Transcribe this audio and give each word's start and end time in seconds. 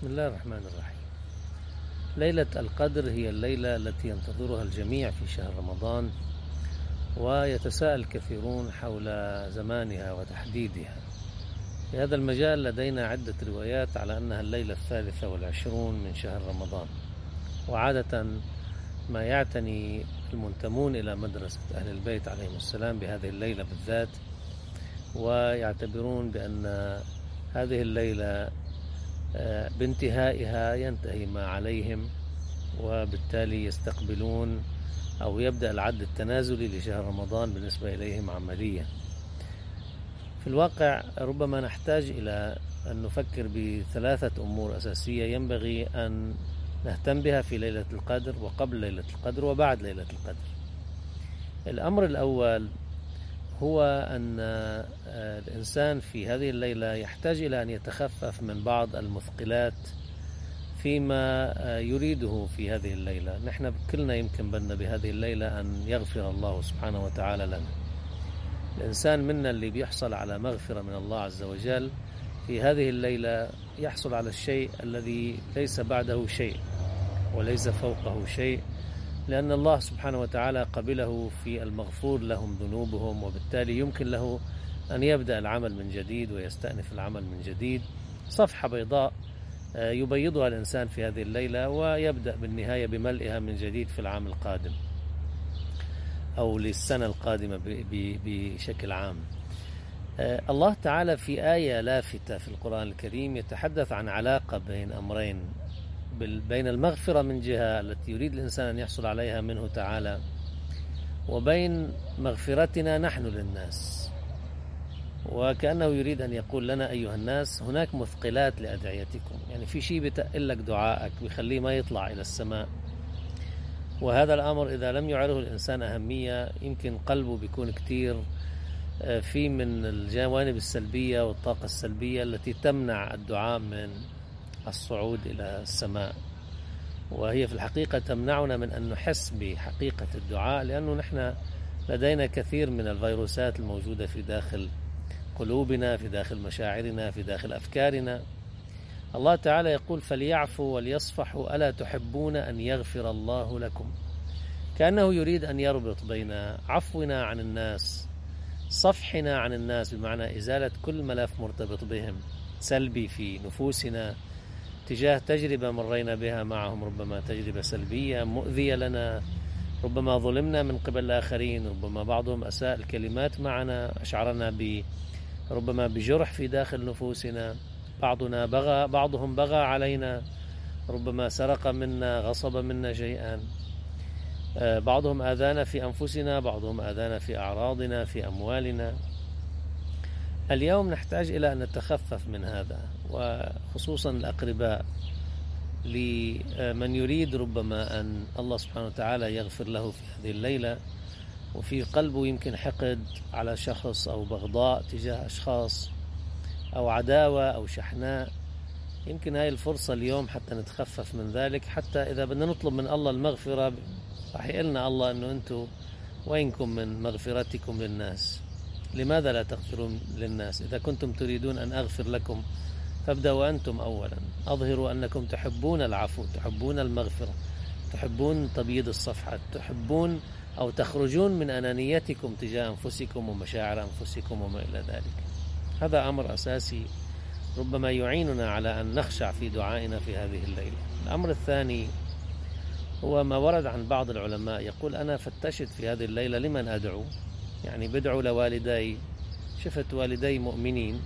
بسم 0.00 0.10
الله 0.10 0.26
الرحمن 0.26 0.52
الرحيم. 0.52 1.00
ليلة 2.16 2.46
القدر 2.56 3.10
هي 3.10 3.28
الليلة 3.28 3.76
التي 3.76 4.08
ينتظرها 4.08 4.62
الجميع 4.62 5.10
في 5.10 5.28
شهر 5.28 5.54
رمضان 5.58 6.10
ويتساءل 7.16 8.04
كثيرون 8.04 8.72
حول 8.72 9.04
زمانها 9.50 10.12
وتحديدها. 10.12 10.96
في 11.90 11.98
هذا 11.98 12.14
المجال 12.16 12.62
لدينا 12.62 13.06
عدة 13.06 13.34
روايات 13.46 13.96
على 13.96 14.18
أنها 14.18 14.40
الليلة 14.40 14.74
الثالثة 14.74 15.28
والعشرون 15.28 15.94
من 15.94 16.14
شهر 16.14 16.42
رمضان. 16.48 16.86
وعادة 17.68 18.26
ما 19.10 19.22
يعتني 19.22 20.04
المنتمون 20.32 20.96
إلى 20.96 21.16
مدرسة 21.16 21.60
أهل 21.74 21.88
البيت 21.88 22.28
عليهم 22.28 22.56
السلام 22.56 22.98
بهذه 22.98 23.28
الليلة 23.28 23.62
بالذات 23.64 24.08
ويعتبرون 25.14 26.30
بأن 26.30 26.64
هذه 27.54 27.82
الليلة 27.82 28.50
بانتهائها 29.78 30.74
ينتهي 30.74 31.26
ما 31.26 31.46
عليهم 31.46 32.08
وبالتالي 32.80 33.64
يستقبلون 33.64 34.62
أو 35.22 35.40
يبدأ 35.40 35.70
العد 35.70 36.02
التنازلي 36.02 36.78
لشهر 36.78 37.04
رمضان 37.04 37.52
بالنسبة 37.54 37.94
إليهم 37.94 38.30
عمليا. 38.30 38.86
في 40.40 40.46
الواقع 40.46 41.02
ربما 41.18 41.60
نحتاج 41.60 42.04
إلى 42.04 42.56
أن 42.86 43.02
نفكر 43.02 43.46
بثلاثة 43.46 44.42
أمور 44.42 44.76
أساسية 44.76 45.34
ينبغي 45.34 45.86
أن 45.86 46.34
نهتم 46.84 47.20
بها 47.20 47.42
في 47.42 47.58
ليلة 47.58 47.84
القدر 47.92 48.34
وقبل 48.42 48.76
ليلة 48.76 49.04
القدر 49.14 49.44
وبعد 49.44 49.82
ليلة 49.82 50.06
القدر. 50.10 50.48
الأمر 51.66 52.04
الأول 52.04 52.68
هو 53.62 54.06
أن 54.10 54.36
آه، 54.40 54.86
الإنسان 55.38 56.00
في 56.00 56.26
هذه 56.28 56.50
الليلة 56.50 56.94
يحتاج 56.94 57.42
إلى 57.42 57.62
أن 57.62 57.70
يتخفف 57.70 58.42
من 58.42 58.64
بعض 58.64 58.96
المثقلات 58.96 59.74
فيما 60.82 61.52
آه، 61.56 61.78
يريده 61.78 62.46
في 62.56 62.70
هذه 62.70 62.92
الليلة. 62.92 63.38
نحن 63.46 63.72
كلنا 63.90 64.14
يمكن 64.14 64.50
بدنا 64.50 64.74
بهذه 64.74 65.10
الليلة 65.10 65.60
أن 65.60 65.82
يغفر 65.86 66.30
الله 66.30 66.62
سبحانه 66.62 67.04
وتعالى 67.04 67.46
لنا. 67.46 67.70
الإنسان 68.78 69.20
منا 69.20 69.50
اللي 69.50 69.70
بيحصل 69.70 70.14
على 70.14 70.38
مغفرة 70.38 70.80
من 70.80 70.94
الله 70.94 71.20
عز 71.20 71.42
وجل 71.42 71.90
في 72.46 72.62
هذه 72.62 72.88
الليلة 72.88 73.50
يحصل 73.78 74.14
على 74.14 74.28
الشيء 74.28 74.70
الذي 74.82 75.38
ليس 75.56 75.80
بعده 75.80 76.26
شيء 76.26 76.56
وليس 77.34 77.68
فوقه 77.68 78.26
شيء. 78.26 78.60
لأن 79.30 79.52
الله 79.52 79.78
سبحانه 79.78 80.20
وتعالى 80.20 80.62
قبله 80.62 81.30
في 81.44 81.62
المغفور 81.62 82.20
لهم 82.20 82.58
ذنوبهم 82.60 83.22
وبالتالي 83.24 83.78
يمكن 83.78 84.06
له 84.06 84.40
أن 84.90 85.02
يبدأ 85.02 85.38
العمل 85.38 85.74
من 85.74 85.90
جديد 85.90 86.32
ويستأنف 86.32 86.92
العمل 86.92 87.22
من 87.22 87.42
جديد. 87.42 87.82
صفحة 88.28 88.68
بيضاء 88.68 89.12
آه، 89.76 89.90
يبيضها 89.90 90.48
الإنسان 90.48 90.88
في 90.88 91.04
هذه 91.04 91.22
الليلة 91.22 91.68
ويبدأ 91.68 92.36
بالنهاية 92.36 92.86
بملئها 92.86 93.38
من 93.38 93.56
جديد 93.56 93.88
في 93.88 93.98
العام 93.98 94.26
القادم 94.26 94.72
أو 96.38 96.58
للسنة 96.58 97.06
القادمة 97.06 97.60
بشكل 98.24 98.92
عام. 98.92 99.16
آه، 100.20 100.42
الله 100.50 100.76
تعالى 100.82 101.16
في 101.16 101.52
آية 101.54 101.80
لافتة 101.80 102.38
في 102.38 102.48
القرآن 102.48 102.82
الكريم 102.82 103.36
يتحدث 103.36 103.92
عن 103.92 104.08
علاقة 104.08 104.58
بين 104.58 104.92
أمرين. 104.92 105.40
بين 106.18 106.68
المغفرة 106.68 107.22
من 107.22 107.40
جهة 107.40 107.80
التي 107.80 108.12
يريد 108.12 108.32
الإنسان 108.32 108.66
أن 108.66 108.78
يحصل 108.78 109.06
عليها 109.06 109.40
منه 109.40 109.66
تعالى 109.66 110.20
وبين 111.28 111.92
مغفرتنا 112.18 112.98
نحن 112.98 113.26
للناس. 113.26 114.10
وكأنه 115.32 115.84
يريد 115.84 116.22
أن 116.22 116.32
يقول 116.32 116.68
لنا 116.68 116.90
أيها 116.90 117.14
الناس 117.14 117.62
هناك 117.62 117.94
مثقلات 117.94 118.60
لأدعيتكم. 118.60 119.38
يعني 119.50 119.66
في 119.66 119.80
شيء 119.80 120.00
بتقل 120.00 120.48
لك 120.48 120.56
دعائك 120.56 121.12
بيخليه 121.22 121.60
ما 121.60 121.76
يطلع 121.76 122.06
إلى 122.06 122.20
السماء. 122.20 122.68
وهذا 124.00 124.34
الأمر 124.34 124.74
إذا 124.74 124.92
لم 124.92 125.08
يعره 125.10 125.38
الإنسان 125.38 125.82
أهمية 125.82 126.48
يمكن 126.62 126.98
قلبه 126.98 127.36
بيكون 127.36 127.70
كتير 127.70 128.16
آه، 129.02 129.20
في 129.20 129.48
من 129.48 129.84
الجوانب 129.84 130.56
السلبية 130.56 131.28
والطاقة 131.28 131.64
السلبية 131.64 132.22
التي 132.22 132.52
تمنع 132.52 133.14
الدعاء 133.14 133.58
من 133.58 133.88
الصعود 134.68 135.26
إلى 135.26 135.62
السماء. 135.62 136.14
وهي 137.10 137.46
في 137.46 137.52
الحقيقة 137.52 137.98
تمنعنا 137.98 138.56
من 138.56 138.70
أن 138.70 138.90
نحس 138.90 139.30
بحقيقة 139.30 140.06
الدعاء 140.14 140.64
لأنه 140.64 140.94
نحن 140.94 141.34
لدينا 141.88 142.26
كثير 142.26 142.70
من 142.70 142.88
الفيروسات 142.88 143.60
الموجودة 143.60 144.06
في 144.06 144.22
داخل 144.22 144.68
قلوبنا 145.38 145.96
في 145.96 146.08
داخل 146.08 146.38
مشاعرنا 146.38 147.10
في 147.10 147.22
داخل 147.22 147.52
أفكارنا. 147.52 148.22
الله 149.14 149.36
تعالى 149.36 149.70
يقول 149.70 150.00
فليعفوا 150.00 150.74
وليصفحوا 150.74 151.56
ألا 151.56 151.70
تحبون 151.70 152.36
أن 152.36 152.60
يغفر 152.60 153.10
الله 153.10 153.58
لكم؟ 153.60 153.92
كأنه 154.78 155.14
يريد 155.14 155.44
أن 155.44 155.60
يربط 155.60 156.04
بين 156.04 156.32
عفونا 156.68 157.24
عن 157.24 157.40
الناس 157.40 158.08
صفحنا 158.68 159.38
عن 159.38 159.52
الناس 159.52 159.94
بمعنى 159.94 160.36
إزالة 160.38 160.70
كل 160.82 161.02
ملف 161.02 161.40
مرتبط 161.40 161.84
بهم 161.84 162.14
سلبي 162.60 163.08
في 163.08 163.38
نفوسنا 163.38 164.14
تجاه 164.90 165.18
تجربة 165.18 165.70
مرينا 165.70 166.14
بها 166.14 166.42
معهم 166.42 166.84
ربما 166.84 167.20
تجربة 167.20 167.60
سلبية 167.60 168.24
مؤذية 168.24 168.74
لنا 168.74 169.22
ربما 169.84 170.18
ظلمنا 170.18 170.62
من 170.62 170.78
قبل 170.78 171.04
الآخرين 171.04 171.66
ربما 171.66 172.02
بعضهم 172.02 172.44
أساء 172.44 172.74
الكلمات 172.76 173.40
معنا 173.40 174.02
أشعرنا 174.02 174.50
ب 174.50 174.82
ربما 175.50 175.86
بجرح 175.86 176.32
في 176.32 176.46
داخل 176.46 176.84
نفوسنا 176.84 177.56
بعضنا 178.02 178.46
بغى 178.46 178.88
بعضهم 178.88 179.34
بغى 179.34 179.56
علينا 179.56 180.22
ربما 180.88 181.28
سرق 181.28 181.66
منا 181.66 182.20
غصب 182.20 182.56
منا 182.56 182.92
شيئا. 182.92 183.40
آه، 184.58 184.78
بعضهم 184.78 185.22
آذانا 185.22 185.64
في 185.64 185.84
أنفسنا 185.84 186.40
بعضهم 186.40 186.80
آذانا 186.80 187.18
في 187.18 187.38
أعراضنا 187.38 188.04
في 188.04 188.26
أموالنا. 188.26 188.94
اليوم 190.50 190.90
نحتاج 190.90 191.30
إلى 191.30 191.52
أن 191.52 191.58
نتخفف 191.58 192.28
من 192.28 192.44
هذا 192.44 192.80
وخصوصا 193.10 194.10
الأقرباء 194.10 194.84
لمن 195.84 196.94
يريد 196.94 197.36
ربما 197.36 198.00
أن 198.00 198.24
الله 198.38 198.56
سبحانه 198.56 198.86
وتعالى 198.86 199.34
يغفر 199.34 199.68
له 199.68 199.90
في 199.90 199.98
هذه 200.20 200.30
الليلة 200.30 200.78
وفي 201.54 201.82
قلبه 201.82 202.26
يمكن 202.26 202.56
حقد 202.56 203.04
على 203.32 203.56
شخص 203.56 204.08
أو 204.08 204.24
بغضاء 204.24 204.82
تجاه 204.82 205.26
أشخاص 205.26 205.90
أو 206.76 206.88
عداوة 206.88 207.50
أو 207.50 207.66
شحناء. 207.66 208.30
يمكن 209.06 209.36
هاي 209.36 209.48
الفرصة 209.48 209.94
اليوم 209.94 210.28
حتى 210.28 210.54
نتخفف 210.54 211.14
من 211.14 211.32
ذلك 211.32 211.64
حتى 211.64 211.98
إذا 211.98 212.24
بدنا 212.24 212.46
نطلب 212.46 212.72
من 212.72 212.88
الله 212.88 213.10
المغفرة 213.10 213.72
راح 214.34 214.46
يقلنا 214.46 214.86
الله 214.86 215.10
أنه 215.10 215.30
أنتم 215.30 215.66
وينكم 216.26 216.68
من 216.68 217.02
مغفرتكم 217.02 217.82
للناس. 217.82 218.40
لماذا 218.94 219.32
لا 219.32 219.42
تغفرون 219.42 220.00
للناس؟ 220.16 220.62
إذا 220.62 220.78
كنتم 220.78 221.12
تريدون 221.12 221.58
أن 221.58 221.72
أغفر 221.72 222.08
لكم 222.08 222.42
فابدأوا 223.06 223.50
أنتم 223.50 223.80
أولا. 223.80 224.16
أظهروا 224.46 224.92
أنكم 224.92 225.24
تحبون 225.24 225.82
العفو 225.82 226.24
تحبون 226.34 226.78
المغفرة 226.78 227.34
تحبون 227.92 228.50
تبييض 228.54 228.88
الصفحة 228.88 229.38
تحبون 229.52 230.20
أو 230.58 230.70
تخرجون 230.70 231.30
من 231.30 231.50
أنانيتكم 231.50 232.34
تجاه 232.40 232.68
أنفسكم 232.68 233.28
ومشاعر 233.28 233.82
أنفسكم 233.82 234.42
وما 234.42 234.62
إلى 234.62 234.78
ذلك. 234.88 235.14
هذا 235.80 236.08
أمر 236.08 236.34
أساسي 236.34 236.82
ربما 237.58 237.90
يعيننا 237.90 238.50
على 238.50 238.80
أن 238.80 238.94
نخشع 238.94 239.32
في 239.32 239.48
دعائنا 239.48 239.98
في 239.98 240.16
هذه 240.16 240.44
الليلة. 240.44 240.76
الأمر 241.06 241.30
الثاني 241.30 241.86
هو 243.04 243.24
ما 243.24 243.36
ورد 243.36 243.66
عن 243.66 243.88
بعض 243.88 244.10
العلماء 244.10 244.60
يقول 244.60 244.96
أنا 244.96 245.16
فتشت 245.16 245.68
في 245.68 245.88
هذه 245.88 246.04
الليلة 246.04 246.38
لمن 246.38 246.68
أدعو؟ 246.68 247.04
يعني 247.64 247.88
بدعو 247.88 248.20
لوالدي. 248.20 248.96
شفت 249.64 249.94
والدي 249.94 250.38
مؤمنين 250.38 251.00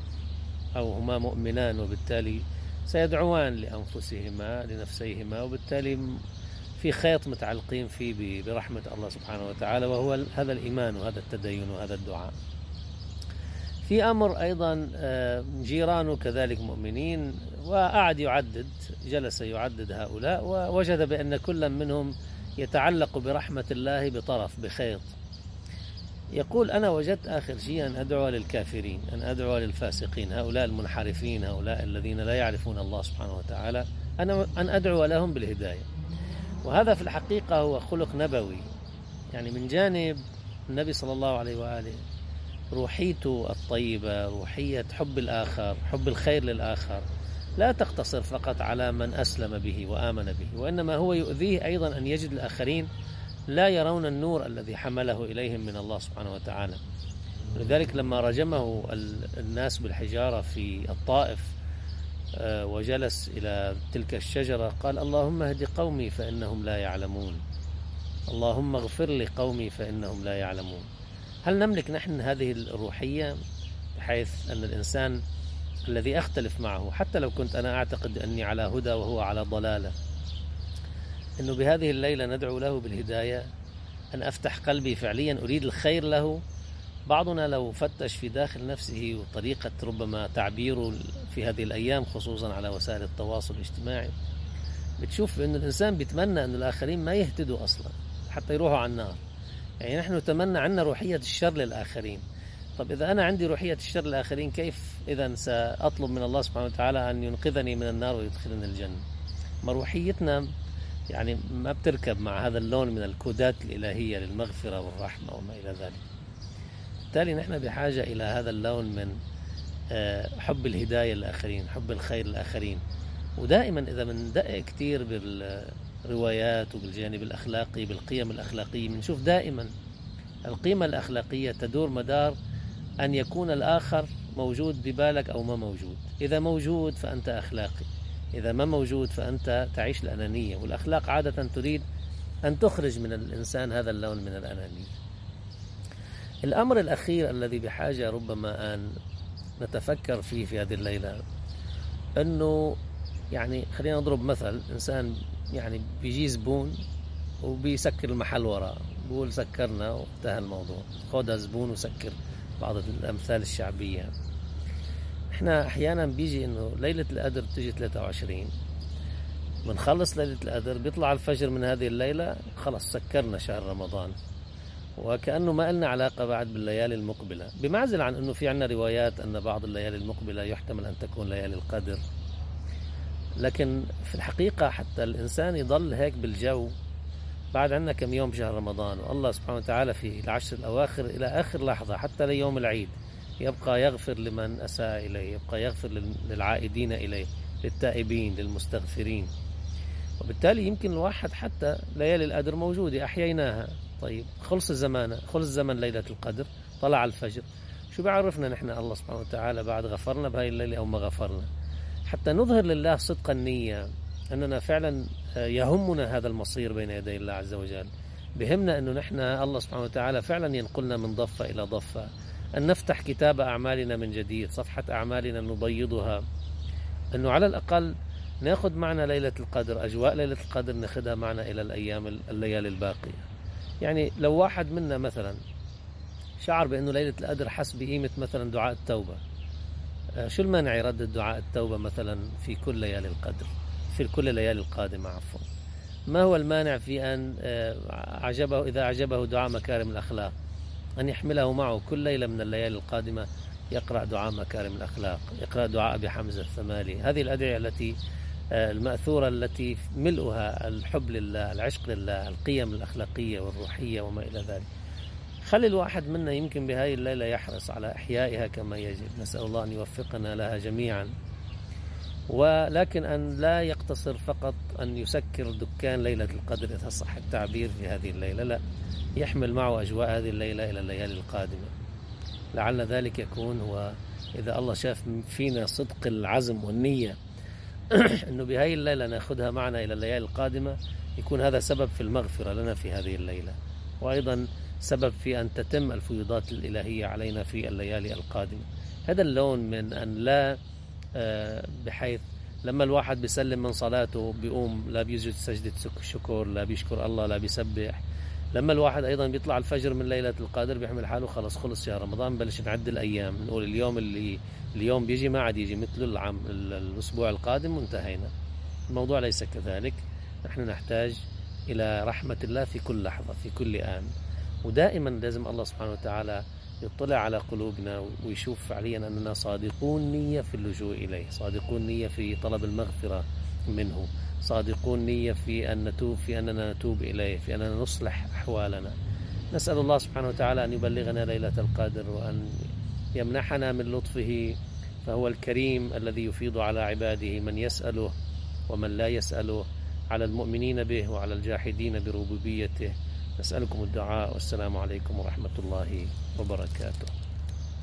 أو 0.76 0.92
هما 0.92 1.18
مؤمنان 1.18 1.80
وبالتالي 1.80 2.40
سيدعوان 2.86 3.54
لأنفسهما 3.56 4.66
لنفسيهما 4.66 5.42
وبالتالي 5.42 5.98
في 6.82 6.92
خيط 6.92 7.28
متعلقين 7.28 7.88
فيه 7.88 8.42
برحمة 8.42 8.82
الله 8.94 9.08
سبحانه 9.08 9.48
وتعالى 9.48 9.86
وهو 9.86 10.18
هذا 10.36 10.52
الإيمان 10.52 10.96
وهذا 10.96 11.18
التدين 11.18 11.70
وهذا 11.70 11.94
الدعاء. 11.94 12.32
في 13.88 14.04
أمر 14.04 14.40
أيضا 14.40 14.90
آه، 14.96 15.44
جيرانه 15.62 16.16
كذلك 16.16 16.60
مؤمنين 16.60 17.34
وقعد 17.66 18.20
يعدد 18.20 18.66
جلس 19.06 19.40
يعدد 19.40 19.92
هؤلاء 19.92 20.44
ووجد 20.44 21.08
بأن 21.08 21.36
كل 21.36 21.68
منهم 21.68 22.14
يتعلق 22.58 23.18
برحمة 23.18 23.64
الله 23.70 24.10
بطرف 24.10 24.60
بخيط. 24.60 25.00
يقول 26.32 26.70
أنا 26.70 26.90
وجدت 26.90 27.26
آخر 27.26 27.58
شيء 27.58 27.86
أن 27.86 27.96
أدعو 27.96 28.28
للكافرين 28.28 29.00
أن 29.12 29.22
أدعو 29.22 29.58
للفاسقين 29.58 30.32
هؤلاء 30.32 30.64
المنحرفين 30.64 31.44
هؤلاء 31.44 31.82
الذين 31.82 32.20
لا 32.20 32.34
يعرفون 32.34 32.78
الله 32.78 33.02
سبحانه 33.02 33.36
وتعالى 33.36 33.84
أنا 34.20 34.46
أن 34.58 34.68
أدعو 34.68 35.04
لهم 35.04 35.34
بالهداية. 35.34 35.82
وهذا 36.64 36.94
في 36.94 37.02
الحقيقة 37.02 37.56
هو 37.56 37.80
خلق 37.80 38.08
نبوي. 38.14 38.58
يعني 39.34 39.50
من 39.50 39.68
جانب 39.68 40.18
النبي 40.70 40.92
صلى 40.92 41.12
الله 41.12 41.38
عليه 41.38 41.56
وآله 41.56 41.92
روحيته 42.72 43.46
الطيبة 43.50 44.26
روحية 44.26 44.84
حب 44.92 45.18
الآخر 45.18 45.76
حب 45.92 46.08
الخير 46.08 46.44
للآخر 46.44 47.00
لا 47.58 47.72
تقتصر 47.72 48.22
فقط 48.22 48.60
على 48.60 48.92
من 48.92 49.14
أسلم 49.14 49.58
به 49.58 49.86
وآمن 49.86 50.24
به 50.24 50.60
وإنما 50.60 50.94
هو 50.94 51.12
يؤذيه 51.12 51.64
أيضا 51.64 51.98
أن 51.98 52.06
يجد 52.06 52.32
الآخرين 52.32 52.88
لا 53.48 53.68
يرون 53.68 54.06
النور 54.06 54.46
الذي 54.46 54.76
حمله 54.76 55.24
إليهم 55.24 55.60
من 55.60 55.76
الله 55.76 55.98
سبحانه 55.98 56.34
وتعالى. 56.34 56.76
لذلك 57.56 57.96
لما 57.96 58.20
رجمه 58.20 58.84
الناس 59.36 59.78
بالحجارة 59.78 60.40
في 60.40 60.90
الطائف 60.90 61.38
آه، 62.36 62.66
وجلس 62.66 63.30
إلى 63.36 63.76
تلك 63.92 64.14
الشجرة 64.14 64.68
قال 64.82 64.98
اللهم 64.98 65.42
اهد 65.42 65.64
قومي 65.76 66.10
فإنهم 66.10 66.64
لا 66.64 66.76
يعلمون. 66.76 67.40
اللهم 68.28 68.76
اغفر 68.76 69.10
لقومي 69.10 69.70
فإنهم 69.70 70.24
لا 70.24 70.38
يعلمون. 70.38 70.82
هل 71.44 71.58
نملك 71.58 71.90
نحن 71.90 72.20
هذه 72.20 72.52
الروحية؟ 72.52 73.36
بحيث 73.98 74.50
أن 74.50 74.64
الإنسان 74.64 75.20
الذي 75.88 76.18
أختلف 76.18 76.60
معه 76.60 76.90
حتى 76.90 77.18
لو 77.18 77.30
كنت 77.30 77.56
أنا 77.56 77.74
أعتقد 77.74 78.18
أني 78.18 78.44
على 78.44 78.62
هدى 78.62 78.92
وهو 78.92 79.20
على 79.20 79.42
ضلالة. 79.42 79.92
أنه 81.40 81.54
بهذه 81.54 81.90
الليلة 81.90 82.26
ندعو 82.26 82.58
له 82.58 82.80
بالهداية 82.80 83.46
أن 84.14 84.22
أفتح 84.22 84.58
قلبي 84.58 84.94
فعليا 84.94 85.38
أريد 85.42 85.64
الخير 85.64 86.04
له. 86.04 86.40
بعضنا 87.06 87.48
لو 87.48 87.72
فتش 87.72 88.16
في 88.16 88.28
داخل 88.28 88.66
نفسه 88.66 89.20
وطريقة 89.20 89.70
ربما 89.82 90.28
تعبيره 90.34 90.92
في 91.34 91.44
هذه 91.44 91.62
الأيام 91.62 92.04
خصوصا 92.04 92.52
على 92.52 92.68
وسائل 92.68 93.02
التواصل 93.02 93.54
الاجتماعي. 93.54 94.10
بتشوف 95.02 95.40
أن 95.40 95.54
الإنسان 95.54 95.96
بيتمنى 95.96 96.44
أن 96.44 96.54
الآخرين 96.54 97.04
ما 97.04 97.14
يهتدوا 97.14 97.64
أصلا 97.64 97.88
حتى 98.30 98.54
يروحوا 98.54 98.76
على 98.76 98.92
النار. 98.92 99.14
يعني 99.80 99.96
نحن 99.96 100.16
نتمنى 100.16 100.58
عنا 100.58 100.82
روحية 100.82 101.16
الشر 101.16 101.52
للآخرين. 101.52 102.20
طب 102.78 102.92
إذا 102.92 103.12
أنا 103.12 103.24
عندي 103.24 103.46
روحية 103.46 103.74
الشر 103.74 104.04
للآخرين 104.04 104.50
كيف 104.50 104.94
إذا 105.08 105.34
سأطلب 105.34 106.10
من 106.10 106.22
الله 106.22 106.42
سبحانه 106.42 106.66
وتعالى 106.66 107.10
أن 107.10 107.22
ينقذني 107.24 107.74
من 107.74 107.88
النار 107.88 108.16
ويدخلني 108.16 108.64
الجنة؟ 108.64 108.96
ما 109.64 109.72
روحيتنا 109.72 110.46
يعني 111.10 111.36
ما 111.54 111.72
بتركب 111.72 112.20
مع 112.20 112.46
هذا 112.46 112.58
اللون 112.58 112.88
من 112.88 113.02
الكودات 113.02 113.54
الإلهية 113.64 114.18
للمغفرة 114.18 114.80
والرحمة 114.80 115.34
وما 115.34 115.52
إلى 115.52 115.70
ذلك. 115.70 115.92
بالتالي 117.02 117.34
نحن 117.34 117.58
بحاجة 117.58 118.00
إلى 118.00 118.24
هذا 118.24 118.50
اللون 118.50 118.84
من 118.84 119.18
آه، 119.92 120.28
حب 120.38 120.66
الهداية 120.66 121.14
للآخرين 121.14 121.68
حب 121.68 121.90
الخير 121.90 122.26
للآخرين. 122.26 122.78
ودائما 123.38 123.80
إذا 123.80 124.04
بندقق 124.04 124.58
كثير 124.58 125.04
بالروايات 125.04 126.74
وبالجانب 126.74 127.22
الأخلاقي 127.22 127.84
بالقيم 127.84 128.30
الأخلاقية 128.30 128.88
بنشوف 128.88 129.20
دائما 129.20 129.66
القيمة 130.46 130.86
الأخلاقية 130.86 131.52
تدور 131.52 131.90
مدار 131.90 132.34
أن 133.00 133.14
يكون 133.14 133.50
الآخر 133.50 134.06
موجود 134.36 134.82
ببالك 134.82 135.30
أو 135.30 135.42
ما 135.42 135.56
موجود. 135.56 135.96
إذا 136.20 136.40
موجود 136.40 136.94
فأنت 136.94 137.28
أخلاقي. 137.28 137.84
إذا 138.34 138.52
ما 138.52 138.64
موجود 138.64 139.10
فأنت 139.10 139.68
تعيش 139.76 140.02
الأنانية 140.02 140.56
والأخلاق 140.56 141.10
عادة 141.10 141.48
تريد 141.54 141.82
أن 142.44 142.58
تخرج 142.58 142.98
من 142.98 143.12
الإنسان 143.12 143.72
هذا 143.72 143.90
اللون 143.90 144.18
من 144.18 144.36
الأنانية. 144.36 144.86
الأمر 146.44 146.80
الأخير 146.80 147.30
الذي 147.30 147.58
بحاجة 147.58 148.10
ربما 148.10 148.74
أن 148.74 148.90
نتفكر 149.62 150.22
فيه 150.22 150.44
في 150.44 150.60
هذه 150.60 150.74
الليلة 150.74 151.22
أنه 152.16 152.76
يعني 153.32 153.64
خلينا 153.78 153.96
نضرب 153.96 154.22
مثل 154.22 154.60
إنسان 154.72 155.14
يعني 155.52 155.80
بيجي 156.02 156.28
زبون 156.28 156.76
وبيسكر 157.42 158.10
المحل 158.10 158.46
وراه 158.46 158.76
بقول 159.10 159.32
سكرنا 159.32 159.90
وانتهى 159.90 160.38
الموضوع. 160.38 160.82
خذها 161.12 161.36
زبون 161.36 161.70
وسكر 161.70 162.12
بعض 162.60 162.76
الأمثال 162.76 163.42
الشعبية. 163.42 164.10
إحنا 165.34 165.66
أحيانا 165.66 166.06
بيجي 166.06 166.44
إنه 166.44 166.72
ليلة 166.78 167.06
القدر 167.10 167.40
بتجي 167.40 167.72
23 167.72 168.46
بنخلص 169.66 170.18
ليلة 170.18 170.38
القدر 170.44 170.78
بيطلع 170.78 171.12
الفجر 171.12 171.50
من 171.50 171.64
هذه 171.64 171.86
الليلة 171.86 172.36
خلص 172.56 172.92
سكرنا 172.92 173.38
شهر 173.38 173.62
رمضان. 173.62 174.10
وكأنه 174.98 175.52
ما 175.52 175.72
لنا 175.72 175.88
علاقة 175.88 176.24
بعد 176.24 176.46
بالليالي 176.46 176.94
المقبلة. 176.94 177.50
بمعزل 177.62 178.00
عن 178.00 178.14
أنه 178.14 178.32
في 178.32 178.48
عنا 178.48 178.66
روايات 178.66 179.20
أن 179.20 179.40
بعض 179.40 179.64
الليالي 179.64 179.96
المقبلة 179.96 180.42
يحتمل 180.42 180.86
أن 180.86 180.94
تكون 181.00 181.28
ليالي 181.28 181.54
القدر. 181.54 181.98
لكن 183.36 183.82
في 184.04 184.14
الحقيقة 184.14 184.70
حتى 184.70 185.04
الإنسان 185.04 185.56
يضل 185.56 185.94
هيك 185.94 186.14
بالجو. 186.14 186.68
بعد 187.54 187.72
عنا 187.72 187.92
كم 187.92 188.14
يوم 188.14 188.30
بشهر 188.30 188.54
رمضان 188.54 188.98
والله 188.98 189.32
سبحانه 189.32 189.58
وتعالى 189.58 189.94
في 189.94 190.20
العشر 190.20 190.56
الأواخر 190.56 191.04
إلى 191.04 191.26
آخر 191.26 191.64
لحظة 191.64 191.96
حتى 191.96 192.26
ليوم 192.26 192.58
العيد. 192.58 192.88
يبقى 193.40 193.82
يغفر 193.82 194.18
لمن 194.18 194.60
أساء 194.60 195.06
إليه 195.06 195.32
يبقى 195.32 195.62
يغفر 195.62 195.88
للعائدين 196.28 196.92
إليه 196.92 197.26
للتائبين 197.64 198.34
للمستغفرين. 198.34 199.26
وبالتالي 200.20 200.66
يمكن 200.66 200.92
الواحد 200.92 201.32
حتى 201.32 201.76
ليالي 201.96 202.24
القدر 202.24 202.56
موجودة 202.56 203.04
أحييناها. 203.04 203.68
طيب 204.02 204.24
خلص 204.42 204.70
الزمان 204.70 205.16
خلص 205.16 205.46
زمن 205.46 205.80
ليلة 205.80 206.04
القدر 206.10 206.46
طلع 206.82 207.04
الفجر. 207.04 207.42
شو 207.96 208.02
بيعرفنا 208.02 208.48
نحن 208.48 208.70
الله 208.70 208.94
سبحانه 208.94 209.20
وتعالى 209.20 209.62
بعد 209.62 209.86
غفرنا 209.86 210.28
بهاي 210.28 210.48
الليلة 210.48 210.76
أو 210.76 210.84
ما 210.84 210.98
غفرنا؟ 210.98 211.44
حتى 212.06 212.32
نظهر 212.32 212.64
لله 212.64 212.96
صدق 212.96 213.30
النية 213.30 213.88
أننا 214.32 214.58
فعلا 214.58 215.06
يهمنا 215.36 216.16
هذا 216.16 216.28
المصير 216.28 216.72
بين 216.72 216.90
يدي 216.90 217.16
الله 217.16 217.32
عز 217.32 217.54
وجل. 217.54 217.86
بهمنا 218.36 218.78
أنه 218.78 218.92
نحن 218.92 219.20
الله 219.20 219.58
سبحانه 219.58 219.82
وتعالى 219.82 220.22
فعلا 220.22 220.56
ينقلنا 220.56 220.96
من 220.96 221.14
ضفة 221.14 221.44
إلى 221.44 221.62
ضفة. 221.62 222.08
أن 222.56 222.66
نفتح 222.66 223.00
كتاب 223.02 223.40
أعمالنا 223.40 223.96
من 223.96 224.10
جديد 224.10 224.50
صفحة 224.50 224.84
أعمالنا 224.90 225.40
نبيضها. 225.40 226.22
أنه 227.14 227.30
على 227.30 227.46
الأقل 227.46 227.94
ناخذ 228.40 228.72
معنا 228.72 229.06
ليلة 229.06 229.32
القدر 229.40 229.84
أجواء 229.84 230.14
ليلة 230.14 230.36
القدر 230.44 230.72
ناخذها 230.72 231.14
معنا 231.14 231.50
إلى 231.50 231.62
الأيام 231.62 232.06
الليالي 232.06 232.68
الباقية. 232.68 233.24
يعني 233.82 234.12
لو 234.18 234.32
واحد 234.32 234.72
منا 234.72 234.98
مثلا 234.98 235.34
شعر 236.40 236.66
بأنه 236.66 236.92
ليلة 236.92 237.14
القدر 237.20 237.48
حس 237.48 237.72
بقيمة 237.72 238.10
مثلا 238.18 238.50
دعاء 238.50 238.72
التوبة 238.72 239.14
آه، 240.16 240.28
شو 240.28 240.42
المانع 240.42 240.74
يردد 240.74 241.12
دعاء 241.12 241.38
التوبة 241.38 241.76
مثلا 241.76 242.18
في 242.46 242.54
كل 242.54 242.74
ليالي 242.74 243.08
القدر؟ 243.08 243.46
في 243.96 244.08
كل 244.08 244.28
الليالي 244.28 244.60
القادمة 244.60 245.08
عفوا. 245.08 245.40
ما 246.06 246.22
هو 246.22 246.36
المانع 246.36 246.78
في 246.78 247.02
أن 247.02 247.36
آه، 247.40 247.76
عجبه 248.26 248.62
إذا 248.62 248.82
أعجبه 248.82 249.26
دعاء 249.26 249.50
مكارم 249.50 249.90
الأخلاق؟ 249.90 250.32
أن 251.00 251.08
يحمله 251.08 251.52
معه 251.52 251.80
كل 251.90 251.98
ليلة 251.98 252.26
من 252.26 252.40
الليالي 252.40 252.76
القادمة 252.76 253.26
يقرأ 253.72 254.04
دعاء 254.04 254.32
مكارم 254.32 254.72
الأخلاق 254.76 255.20
يقرأ 255.42 255.66
دعاء 255.66 255.94
أبي 255.94 256.08
حمزة 256.10 256.40
الثمالي. 256.40 257.00
هذه 257.00 257.22
الأدعية 257.22 257.56
التي 257.56 257.96
آه، 258.52 258.70
المأثورة 258.70 259.28
التي 259.28 259.76
ملؤها 259.96 260.68
الحب 260.68 261.10
لله 261.10 261.52
العشق 261.52 261.88
لله 261.88 262.28
القيم 262.28 262.74
الأخلاقية 262.74 263.40
والروحية 263.40 264.00
وما 264.00 264.22
إلى 264.22 264.40
ذلك. 264.40 264.62
خلي 265.46 265.66
الواحد 265.66 266.08
منا 266.08 266.32
يمكن 266.32 266.66
بهذه 266.66 266.94
الليلة 266.94 267.24
يحرص 267.24 267.70
على 267.70 267.92
إحيائها 267.92 268.46
كما 268.46 268.76
يجب. 268.76 269.08
نسأل 269.20 269.40
الله 269.40 269.64
أن 269.64 269.72
يوفقنا 269.72 270.34
لها 270.34 270.58
جميعا. 270.58 271.08
ولكن 272.28 273.04
أن 273.04 273.40
لا 273.40 273.62
يقتصر 273.62 274.18
فقط 274.18 274.54
أن 274.80 274.98
يسكر 274.98 275.50
دكان 275.50 276.02
ليلة 276.02 276.24
القدر 276.24 276.64
إذا 276.64 276.88
صح 276.88 277.16
التعبير 277.16 277.70
في 277.80 277.88
هذه 277.88 278.10
الليلة 278.10 278.42
لا. 278.42 278.60
يحمل 279.16 279.52
معه 279.52 279.82
أجواء 279.82 280.18
هذه 280.18 280.30
الليلة 280.30 280.70
إلى 280.70 280.80
الليالي 280.80 281.14
القادمة. 281.14 281.66
لعل 282.54 282.80
ذلك 282.80 283.18
يكون 283.18 283.60
هو 283.60 283.92
إذا 284.34 284.58
الله 284.58 284.74
شاف 284.74 285.02
فينا 285.28 285.66
صدق 285.66 286.06
العزم 286.06 286.64
والنية 286.64 287.16
أنه 288.28 288.44
بهذه 288.44 288.74
الليلة 288.74 289.06
نأخذها 289.06 289.50
معنا 289.50 289.84
إلى 289.84 289.94
الليالي 289.94 290.24
القادمة 290.24 290.76
يكون 291.18 291.40
هذا 291.40 291.60
سبب 291.60 291.88
في 291.88 292.00
المغفرة 292.00 292.52
لنا 292.52 292.74
في 292.74 292.92
هذه 292.92 293.14
الليلة. 293.14 293.52
وأيضا 294.00 294.46
سبب 294.80 295.12
في 295.24 295.40
أن 295.40 295.54
تتم 295.54 295.92
الفيوضات 295.92 296.52
الإلهية 296.52 297.06
علينا 297.06 297.42
في 297.42 297.68
الليالي 297.68 298.12
القادمة. 298.12 298.62
هذا 299.06 299.22
اللون 299.22 299.58
من 299.58 299.92
أن 299.92 300.14
لا 300.14 300.56
آه، 301.16 301.66
بحيث 301.86 302.20
لما 302.64 302.84
الواحد 302.84 303.20
بيسلم 303.20 303.62
من 303.62 303.72
صلاته 303.72 304.34
بيقوم 304.42 304.84
لا 304.88 305.02
بيسجد 305.02 305.32
سجدة 305.32 305.72
شكر 306.02 306.44
لا 306.44 306.64
بيشكر 306.64 307.06
الله 307.06 307.26
لا 307.26 307.38
بيسبح 307.38 308.00
لما 308.54 308.72
الواحد 308.72 309.04
أيضا 309.04 309.26
بيطلع 309.26 309.58
الفجر 309.58 309.94
من 309.94 310.08
ليلة 310.08 310.34
القدر 310.40 310.78
بيحمل 310.78 311.06
حاله 311.06 311.26
خلص 311.26 311.56
خلص 311.56 311.84
شهر 311.84 312.02
رمضان 312.02 312.36
بلش 312.38 312.60
نعد 312.60 312.88
الأيام. 312.88 313.34
نقول 313.46 313.64
اليوم 313.64 313.98
اللي 313.98 314.38
اليوم 314.76 315.06
بيجي 315.06 315.28
ما 315.28 315.40
عاد 315.40 315.56
يجي 315.56 315.76
مثل 315.76 316.04
العام 316.04 316.40
الأسبوع 316.50 317.30
القادم 317.30 317.76
وانتهينا. 317.76 318.28
الموضوع 318.90 319.18
ليس 319.18 319.44
كذلك. 319.44 319.94
نحن 320.46 320.60
نحتاج 320.60 321.14
إلى 321.68 322.04
رحمة 322.04 322.36
الله 322.44 322.64
في 322.64 322.78
كل 322.78 323.02
لحظة 323.02 323.34
في 323.42 323.50
كل 323.58 323.76
آن. 323.76 324.02
ودائما 324.64 325.10
لازم 325.10 325.46
الله 325.46 325.64
سبحانه 325.64 325.92
وتعالى 325.92 326.42
يطلع 326.82 327.16
على 327.16 327.36
قلوبنا 327.36 328.04
ويشوف 328.26 328.68
فعليا 328.68 328.98
أننا 328.98 329.34
صادقون 329.34 330.12
نية 330.12 330.40
في 330.40 330.54
اللجوء 330.54 330.94
إليه 330.94 331.30
صادقون 331.30 331.86
نية 331.86 332.08
في 332.08 332.36
طلب 332.36 332.64
المغفرة. 332.64 333.24
منه. 333.68 334.06
صادقون 334.42 334.98
نية 335.06 335.32
في 335.32 335.72
أن 335.72 335.84
نتوب 335.84 336.16
في 336.26 336.38
أننا 336.38 336.72
نتوب 336.72 337.02
إليه 337.02 337.38
في 337.38 337.54
أننا 337.54 337.74
نصلح 337.74 338.26
أحوالنا. 338.34 338.90
نسأل 339.54 339.78
الله 339.78 339.98
سبحانه 339.98 340.28
وتعالى 340.28 340.64
أن 340.64 340.72
يبلغنا 340.72 341.24
ليلة 341.24 341.52
القدر 341.58 342.10
وأن 342.10 342.48
يمنحنا 343.14 343.72
من 343.72 343.92
لطفه 343.92 344.54
فهو 345.06 345.28
الكريم 345.28 345.92
الذي 345.92 346.24
يفيض 346.24 346.58
على 346.58 346.80
عباده 346.80 347.40
من 347.40 347.58
يسأله 347.58 348.12
ومن 348.68 348.96
لا 348.96 349.08
يسأله 349.08 349.64
على 350.10 350.24
المؤمنين 350.24 350.84
به 350.84 351.08
وعلى 351.08 351.34
الجاحدين 351.34 352.04
بربوبيته. 352.04 352.92
نسألكم 353.40 353.82
الدعاء 353.82 354.32
والسلام 354.32 354.76
عليكم 354.76 355.18
ورحمة 355.18 355.58
الله 355.58 356.06
وبركاته. 356.38 357.23